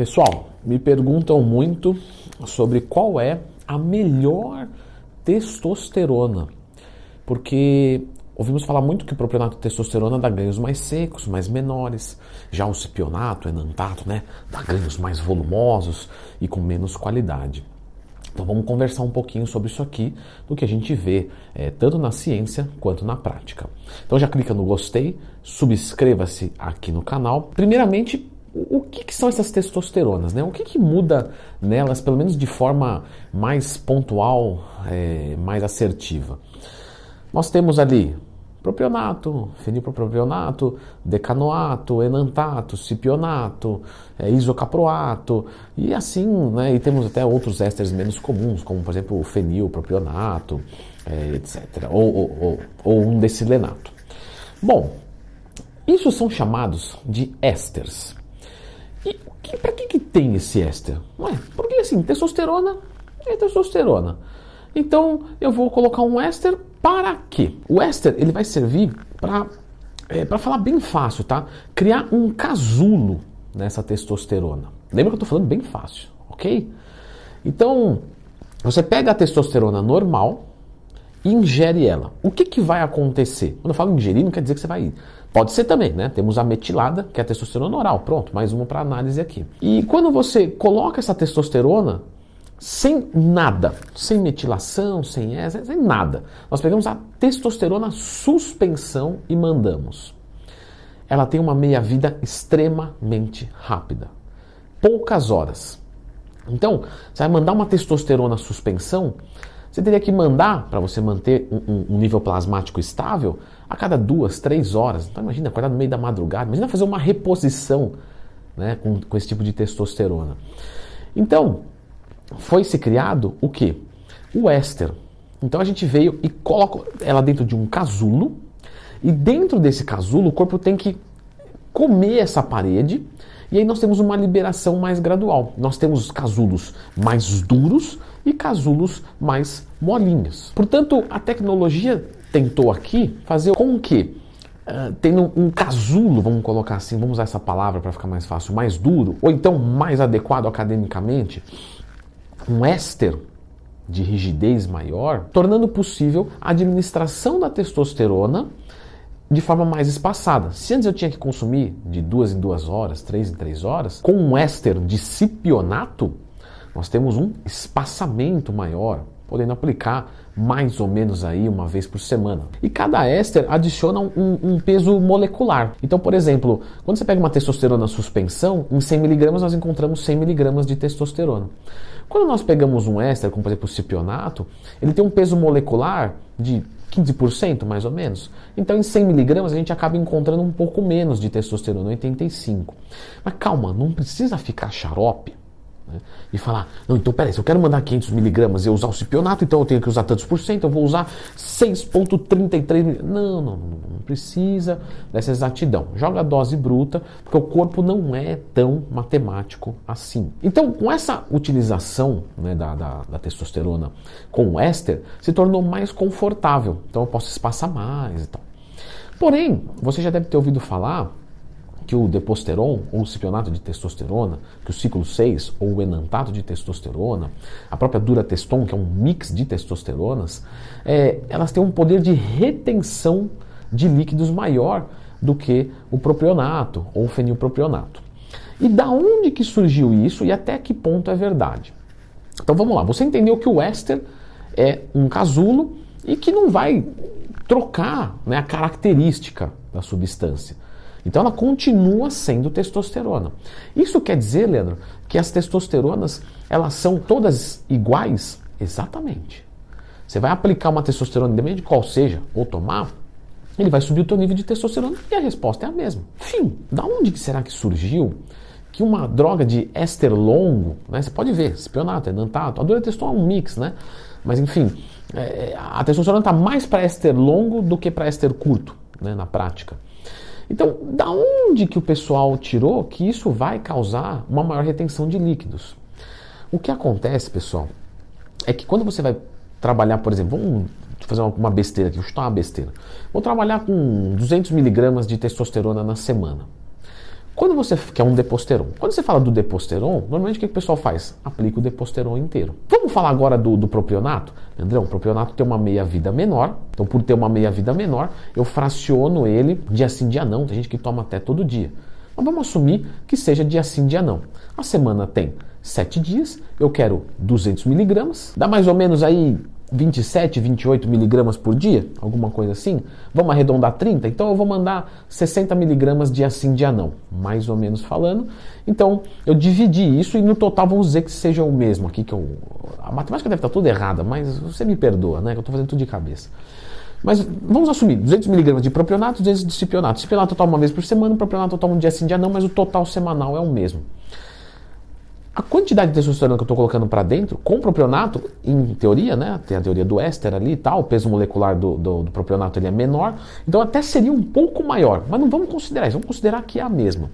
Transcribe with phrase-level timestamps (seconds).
[0.00, 1.94] Pessoal, me perguntam muito
[2.46, 4.66] sobre qual é a melhor
[5.22, 6.48] testosterona,
[7.26, 12.18] porque ouvimos falar muito que o propionato de testosterona dá ganhos mais secos, mais menores,
[12.50, 16.08] já o cipionato, o enantato, né, dá ganhos mais volumosos
[16.40, 17.62] e com menos qualidade.
[18.32, 20.14] Então vamos conversar um pouquinho sobre isso aqui,
[20.48, 23.68] do que a gente vê é, tanto na ciência quanto na prática.
[24.06, 27.50] Então já clica no gostei, subscreva-se aqui no canal.
[27.54, 30.34] Primeiramente, o que, que, são essas testosteronas?
[30.34, 30.42] Né?
[30.42, 31.30] O que, que, muda
[31.62, 36.38] nelas, pelo menos de forma mais pontual, é, mais assertiva?
[37.32, 38.16] Nós temos ali
[38.62, 43.82] propionato, fenilpropionato, decanoato, enantato, cipionato,
[44.18, 45.46] é, isocaproato
[45.76, 46.74] e assim, né?
[46.74, 50.60] E temos até outros ésteres menos comuns, como por exemplo o fenilpropionato,
[51.06, 51.88] é, etc.
[51.90, 53.92] Ou, ou, ou, ou um decilenato.
[54.60, 54.90] Bom,
[55.86, 58.19] isso são chamados de ésteres.
[59.04, 60.98] E que, para que, que tem esse éster?
[61.18, 62.76] Ué, porque assim, testosterona
[63.26, 64.18] é testosterona.
[64.74, 67.54] Então eu vou colocar um éster para quê?
[67.68, 69.46] O éster ele vai servir para,
[70.08, 71.46] é, para falar bem fácil, tá?
[71.74, 73.20] Criar um casulo
[73.54, 74.68] nessa testosterona.
[74.92, 76.70] Lembra que eu estou falando bem fácil, ok?
[77.44, 78.02] Então
[78.62, 80.49] você pega a testosterona normal
[81.24, 82.12] e ingere ela.
[82.22, 83.58] O que, que vai acontecer?
[83.62, 84.92] Quando eu falo ingerir, não quer dizer que você vai
[85.32, 86.08] Pode ser também, né?
[86.08, 88.00] Temos a metilada, que é a testosterona oral.
[88.00, 89.46] Pronto, mais uma para análise aqui.
[89.62, 92.02] E quando você coloca essa testosterona
[92.58, 100.14] sem nada, sem metilação, sem essa, sem nada, nós pegamos a testosterona suspensão e mandamos.
[101.08, 104.08] Ela tem uma meia-vida extremamente rápida.
[104.80, 105.80] Poucas horas.
[106.48, 106.82] Então,
[107.14, 109.14] você vai mandar uma testosterona suspensão,
[109.70, 114.40] você teria que mandar, para você manter um, um, nível plasmático estável, a cada duas,
[114.40, 115.08] três horas.
[115.08, 117.92] Então imagina, acordar no meio da madrugada, imagina fazer uma reposição
[118.56, 120.36] né, com, com esse tipo de testosterona.
[121.14, 121.60] Então,
[122.38, 123.80] foi se criado o que?
[124.34, 124.90] O éster.
[125.42, 128.36] Então a gente veio e coloca ela dentro de um casulo,
[129.02, 130.96] e dentro desse casulo o corpo tem que
[131.72, 133.06] comer essa parede,
[133.52, 135.54] e aí nós temos uma liberação mais gradual.
[135.56, 140.52] Nós temos casulos mais duros e casulos mais molinhos.
[140.54, 144.16] Portanto, a tecnologia tentou aqui fazer com que,
[144.66, 148.54] uh, tendo um casulo, vamos colocar assim, vamos usar essa palavra para ficar mais fácil,
[148.54, 151.42] mais duro, ou então mais adequado academicamente,
[152.48, 153.16] um éster
[153.88, 158.48] de rigidez maior, tornando possível a administração da testosterona
[159.30, 160.50] de forma mais espaçada.
[160.50, 164.00] Se antes eu tinha que consumir de duas em duas horas, três em três horas,
[164.00, 166.14] com um éster de cipionato,
[166.74, 172.42] nós temos um espaçamento maior, podendo aplicar mais ou menos aí uma vez por semana.
[172.62, 175.74] E cada éster adiciona um, um, peso molecular.
[175.82, 180.22] Então, por exemplo, quando você pega uma testosterona suspensão, em 100 mg nós encontramos 100
[180.22, 181.48] mg de testosterona.
[182.08, 184.46] Quando nós pegamos um éster, como por exemplo o cipionato,
[184.80, 188.30] ele tem um peso molecular de 15% mais ou menos.
[188.56, 192.74] Então em 100 miligramas a gente acaba encontrando um pouco menos de testosterona, 85.
[193.24, 195.39] Mas calma, não precisa ficar xarope.
[195.92, 196.00] Né?
[196.32, 198.92] E falar, não, então peraí, se eu quero mandar 500 miligramas e eu usar o
[198.92, 203.42] cipionato, então eu tenho que usar tantos por cento, eu vou usar 6,33 não, não,
[203.42, 204.80] não, não precisa
[205.12, 205.88] dessa exatidão.
[205.94, 210.32] Joga a dose bruta, porque o corpo não é tão matemático assim.
[210.42, 213.92] Então, com essa utilização né, da, da, da testosterona
[214.30, 216.78] com o éster, se tornou mais confortável.
[216.88, 218.40] Então eu posso espaçar mais e tal.
[219.18, 221.12] Porém, você já deve ter ouvido falar
[221.90, 226.30] que o deposteron, ou o cipionato de testosterona, que o ciclo 6, ou o enantato
[226.30, 227.32] de testosterona,
[227.68, 230.44] a própria durateston, que é um mix de testosteronas,
[230.84, 233.28] é, elas têm um poder de retenção
[233.72, 234.86] de líquidos maior
[235.20, 238.00] do que o propionato ou o fenilpropionato.
[238.60, 241.74] E da onde que surgiu isso e até que ponto é verdade?
[242.40, 244.00] Então vamos lá, você entendeu que o éster
[244.56, 246.84] é um casulo e que não vai
[247.48, 250.69] trocar né, a característica da substância.
[251.04, 253.32] Então ela continua sendo testosterona.
[253.74, 254.78] Isso quer dizer, Leandro,
[255.08, 258.40] que as testosteronas elas são todas iguais?
[258.60, 259.44] Exatamente.
[260.06, 262.90] Você vai aplicar uma testosterona, independente de qual seja, ou tomar,
[263.58, 266.02] ele vai subir o teu nível de testosterona e a resposta é a mesma.
[266.16, 266.58] Fim.
[266.70, 268.14] Da onde será que surgiu
[268.72, 273.10] que uma droga de éster longo, né, você pode ver, espionato, enantato, a durateston é
[273.10, 273.74] um mix, né?
[274.24, 274.72] Mas enfim,
[275.14, 279.26] é, a testosterona está mais para éster longo do que para éster curto, né, na
[279.26, 279.76] prática.
[280.50, 285.16] Então, da onde que o pessoal tirou que isso vai causar uma maior retenção de
[285.16, 285.76] líquidos?
[286.50, 287.68] O que acontece, pessoal,
[288.44, 289.16] é que quando você vai
[289.60, 290.70] trabalhar, por exemplo, vamos
[291.06, 292.72] fazer uma besteira aqui, vou chutar uma besteira.
[293.12, 296.46] Vou trabalhar com 200 miligramas de testosterona na semana.
[297.34, 300.76] Quando você quer um deposteron, quando você fala do deposteron, normalmente o que o pessoal
[300.76, 301.16] faz?
[301.24, 302.54] Aplica o deposteron inteiro.
[302.68, 304.32] Vamos falar agora do, do propionato?
[304.58, 309.26] Andrão, o propionato tem uma meia-vida menor, então por ter uma meia-vida menor, eu fraciono
[309.26, 310.46] ele dia sim, dia não.
[310.46, 311.72] Tem gente que toma até todo dia.
[312.16, 314.20] Mas vamos assumir que seja dia sim, dia não.
[314.56, 315.32] A semana tem
[315.62, 319.38] 7 dias, eu quero 200 miligramas, dá mais ou menos aí
[319.72, 322.80] 27, 28 miligramas por dia, alguma coisa assim.
[323.14, 324.08] Vamos arredondar 30?
[324.08, 328.26] Então eu vou mandar 60 miligramas dia sim, dia não, mais ou menos falando.
[328.66, 332.12] Então eu dividi isso e no total vamos dizer que seja o mesmo aqui que
[332.12, 332.36] eu.
[332.82, 335.34] A matemática deve estar tudo errada, mas você me perdoa, né?
[335.34, 336.28] Eu estou fazendo tudo de cabeça.
[337.02, 340.00] Mas vamos assumir 200 miligramas de propionato, 200 de cipionato.
[340.00, 342.28] Cipionato eu tomo uma vez por semana, propionato eu tomo um dia sim, dia não,
[342.28, 343.80] mas o total semanal é o mesmo.
[345.34, 349.14] A quantidade de testosterona que eu estou colocando para dentro, com o propionato, em teoria,
[349.14, 349.40] né?
[349.46, 352.58] Tem a teoria do éster ali e tal, o peso molecular do, do, do, propionato
[352.58, 353.14] ele é menor,
[353.46, 356.62] então até seria um pouco maior, mas não vamos considerar isso, vamos considerar que é
[356.62, 357.10] a mesma.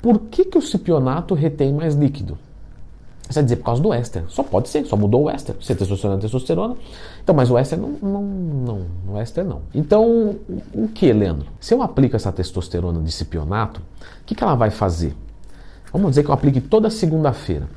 [0.00, 2.38] Por que, que o cipionato retém mais líquido?
[3.28, 4.22] Você vai dizer por causa do éster.
[4.28, 5.56] Só pode ser, só mudou o éster.
[5.60, 6.76] Se é testosterona, é testosterona.
[7.22, 9.62] Então, mas o éster não, não, não, o éster não.
[9.74, 10.36] Então,
[10.74, 11.46] o que, Leandro?
[11.58, 15.16] Se eu aplico essa testosterona de cipionato, o que, que ela vai fazer?
[15.94, 17.68] Vamos dizer que eu aplique toda segunda-feira.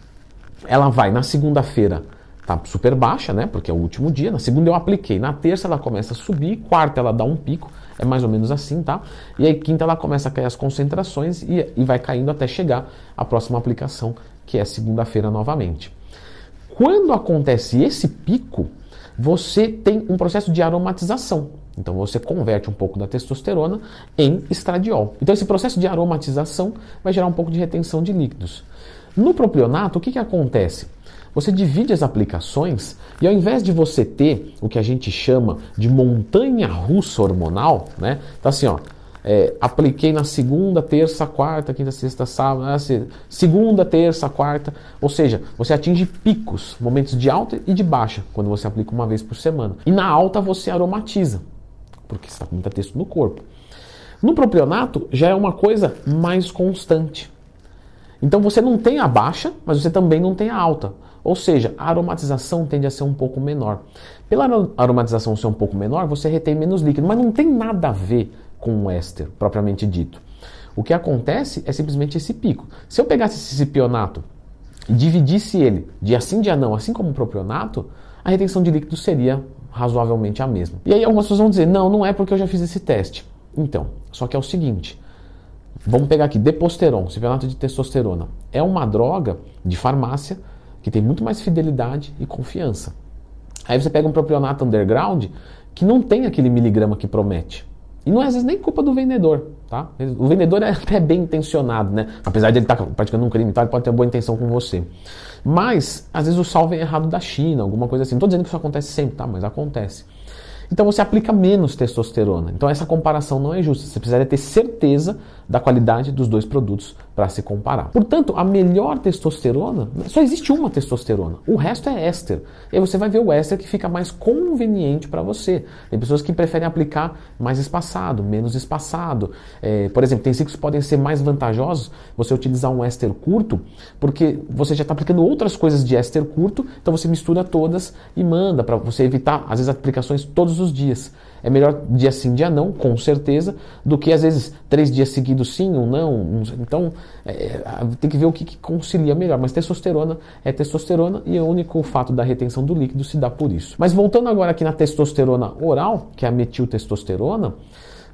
[0.66, 2.02] Ela vai na segunda-feira,
[2.48, 3.46] tá super baixa, né?
[3.46, 4.32] Porque é o último dia.
[4.32, 5.20] Na segunda eu apliquei.
[5.20, 6.58] Na terça ela começa a subir.
[6.68, 7.72] Quarta ela dá um pico.
[8.00, 9.02] É mais ou menos assim, tá?
[9.38, 12.90] E aí quinta ela começa a cair as concentrações e, e vai caindo até chegar
[13.16, 14.16] a próxima aplicação,
[14.48, 15.96] que é segunda-feira novamente.
[16.70, 18.68] Quando acontece esse pico,
[19.16, 21.52] você tem um processo de aromatização.
[21.78, 23.80] Então você converte um pouco da testosterona
[24.18, 25.16] em estradiol.
[25.22, 28.64] Então esse processo de aromatização vai gerar um pouco de retenção de líquidos.
[29.16, 30.88] No propionato, o que, que acontece?
[31.34, 35.60] Você divide as aplicações e ao invés de você ter o que a gente chama
[35.78, 38.20] de montanha russa hormonal, né?
[38.40, 38.80] Então assim, ó,
[39.24, 42.66] é, apliquei na segunda, terça, quarta, quinta, sexta, sábado,
[43.30, 48.50] segunda, terça, quarta, ou seja, você atinge picos, momentos de alta e de baixa, quando
[48.50, 49.76] você aplica uma vez por semana.
[49.86, 51.42] E na alta você aromatiza
[52.08, 53.42] porque está com muita texto no corpo.
[54.22, 57.32] No propionato já é uma coisa mais constante.
[58.22, 60.94] Então você não tem a baixa, mas você também não tem a alta.
[61.24, 63.82] Ou seja, a aromatização tende a ser um pouco menor.
[64.30, 64.46] Pela
[64.78, 68.34] aromatização ser um pouco menor, você retém menos líquido, mas não tem nada a ver
[68.60, 70.22] com o éster, propriamente dito.
[70.76, 72.66] O que acontece é simplesmente esse pico.
[72.88, 74.24] Se eu pegasse esse cipionato
[74.88, 77.88] e dividisse ele dia sim, dia não, assim como o propionato,
[78.24, 79.44] a retenção de líquido seria
[79.78, 80.80] razoavelmente a mesma.
[80.86, 83.26] E aí algumas pessoas vão dizer, não, não é porque eu já fiz esse teste.
[83.56, 85.00] Então, só que é o seguinte,
[85.86, 88.28] vamos pegar aqui, Deposteron, cipionato de testosterona.
[88.52, 90.38] É uma droga de farmácia
[90.82, 92.96] que tem muito mais fidelidade e confiança.
[93.68, 95.26] Aí você pega um propionato underground
[95.76, 97.68] que não tem aquele miligrama que promete.
[98.06, 99.88] E não é às vezes nem culpa do vendedor, tá?
[100.18, 102.08] O vendedor é até bem intencionado, né?
[102.26, 104.84] Apesar de ele estar tá praticando um crime, ele pode ter boa intenção com você.
[105.44, 108.16] Mas, às vezes o sal vem errado da China, alguma coisa assim.
[108.16, 109.28] Não estou dizendo que isso acontece sempre, tá?
[109.28, 110.06] Mas acontece.
[110.72, 112.52] Então você aplica menos testosterona.
[112.52, 113.86] Então essa comparação não é justa.
[113.86, 115.18] Você precisaria ter certeza
[115.48, 117.86] da qualidade dos dois produtos para se comparar.
[117.86, 122.42] Portanto, a melhor testosterona, só existe uma testosterona, o resto é éster.
[122.72, 125.66] E aí você vai ver o éster que fica mais conveniente para você.
[125.90, 129.32] Tem pessoas que preferem aplicar mais espaçado, menos espaçado.
[129.62, 133.60] É, por exemplo, tem ciclos que podem ser mais vantajosos você utilizar um éster curto,
[134.00, 138.24] porque você já está aplicando outras coisas de éster curto, então você mistura todas e
[138.24, 141.12] manda para você evitar, às vezes, aplicações todos os dias.
[141.44, 143.56] É melhor dia sim, dia não, com certeza,
[143.86, 146.44] do que às vezes três dias seguidos sim, um não.
[146.60, 146.94] Então
[147.26, 147.64] é, é,
[148.00, 149.38] tem que ver o que, que, concilia melhor.
[149.38, 153.52] Mas testosterona é testosterona e o único fato da retenção do líquido se dá por
[153.52, 153.76] isso.
[153.78, 157.56] Mas voltando agora aqui na testosterona oral, que é a metiltestosterona,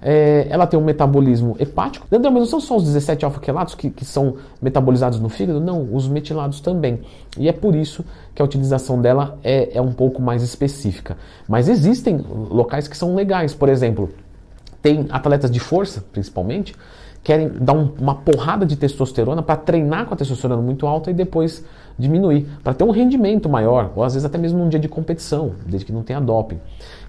[0.04, 2.06] é, ela tem um metabolismo hepático.
[2.12, 6.08] Mas não são só os 17 alfa-quelatos que, que são metabolizados no fígado, não, os
[6.08, 7.00] metilados também.
[7.38, 8.04] E é por isso
[8.36, 11.18] que a utilização dela é, é um pouco mais específica.
[11.48, 14.10] Mas existem locais que são legais, por exemplo,
[14.82, 16.76] tem atletas de força, principalmente,
[17.24, 21.14] querem dar um, uma porrada de testosterona para treinar com a testosterona muito alta e
[21.14, 21.64] depois
[21.98, 25.54] diminuir, para ter um rendimento maior, ou às vezes até mesmo num dia de competição,
[25.66, 26.60] desde que não tenha doping.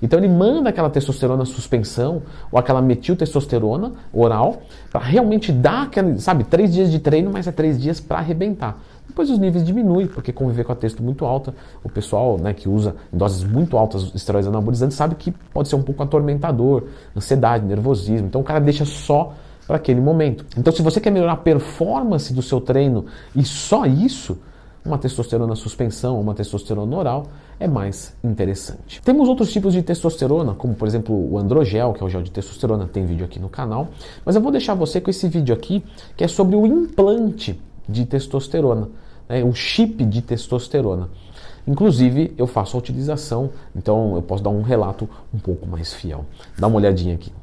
[0.02, 6.44] Então ele manda aquela testosterona suspensão ou aquela metiltestosterona oral para realmente dar aquele, sabe,
[6.44, 8.78] três dias de treino, mas é três dias para arrebentar.
[9.06, 12.68] Depois os níveis diminuem, porque conviver com a testo muito alta, o pessoal né, que
[12.68, 16.85] usa em doses muito altas esteroides anabolizantes sabe que pode ser um pouco atormentador,
[17.16, 18.26] ansiedade, nervosismo.
[18.26, 19.35] Então o cara deixa só
[19.66, 20.44] para aquele momento.
[20.56, 24.38] Então se você quer melhorar a performance do seu treino e só isso,
[24.85, 27.26] uma testosterona suspensão, uma testosterona oral
[27.59, 29.00] é mais interessante.
[29.02, 32.30] Temos outros tipos de testosterona, como por exemplo o androgel, que é o gel de
[32.30, 33.88] testosterona, tem vídeo aqui no canal,
[34.25, 35.83] mas eu vou deixar você com esse vídeo aqui,
[36.16, 38.88] que é sobre o implante de testosterona,
[39.28, 41.09] né, o chip de testosterona.
[41.66, 46.26] Inclusive, eu faço a utilização, então eu posso dar um relato um pouco mais fiel.
[46.59, 47.33] Dá uma olhadinha aqui.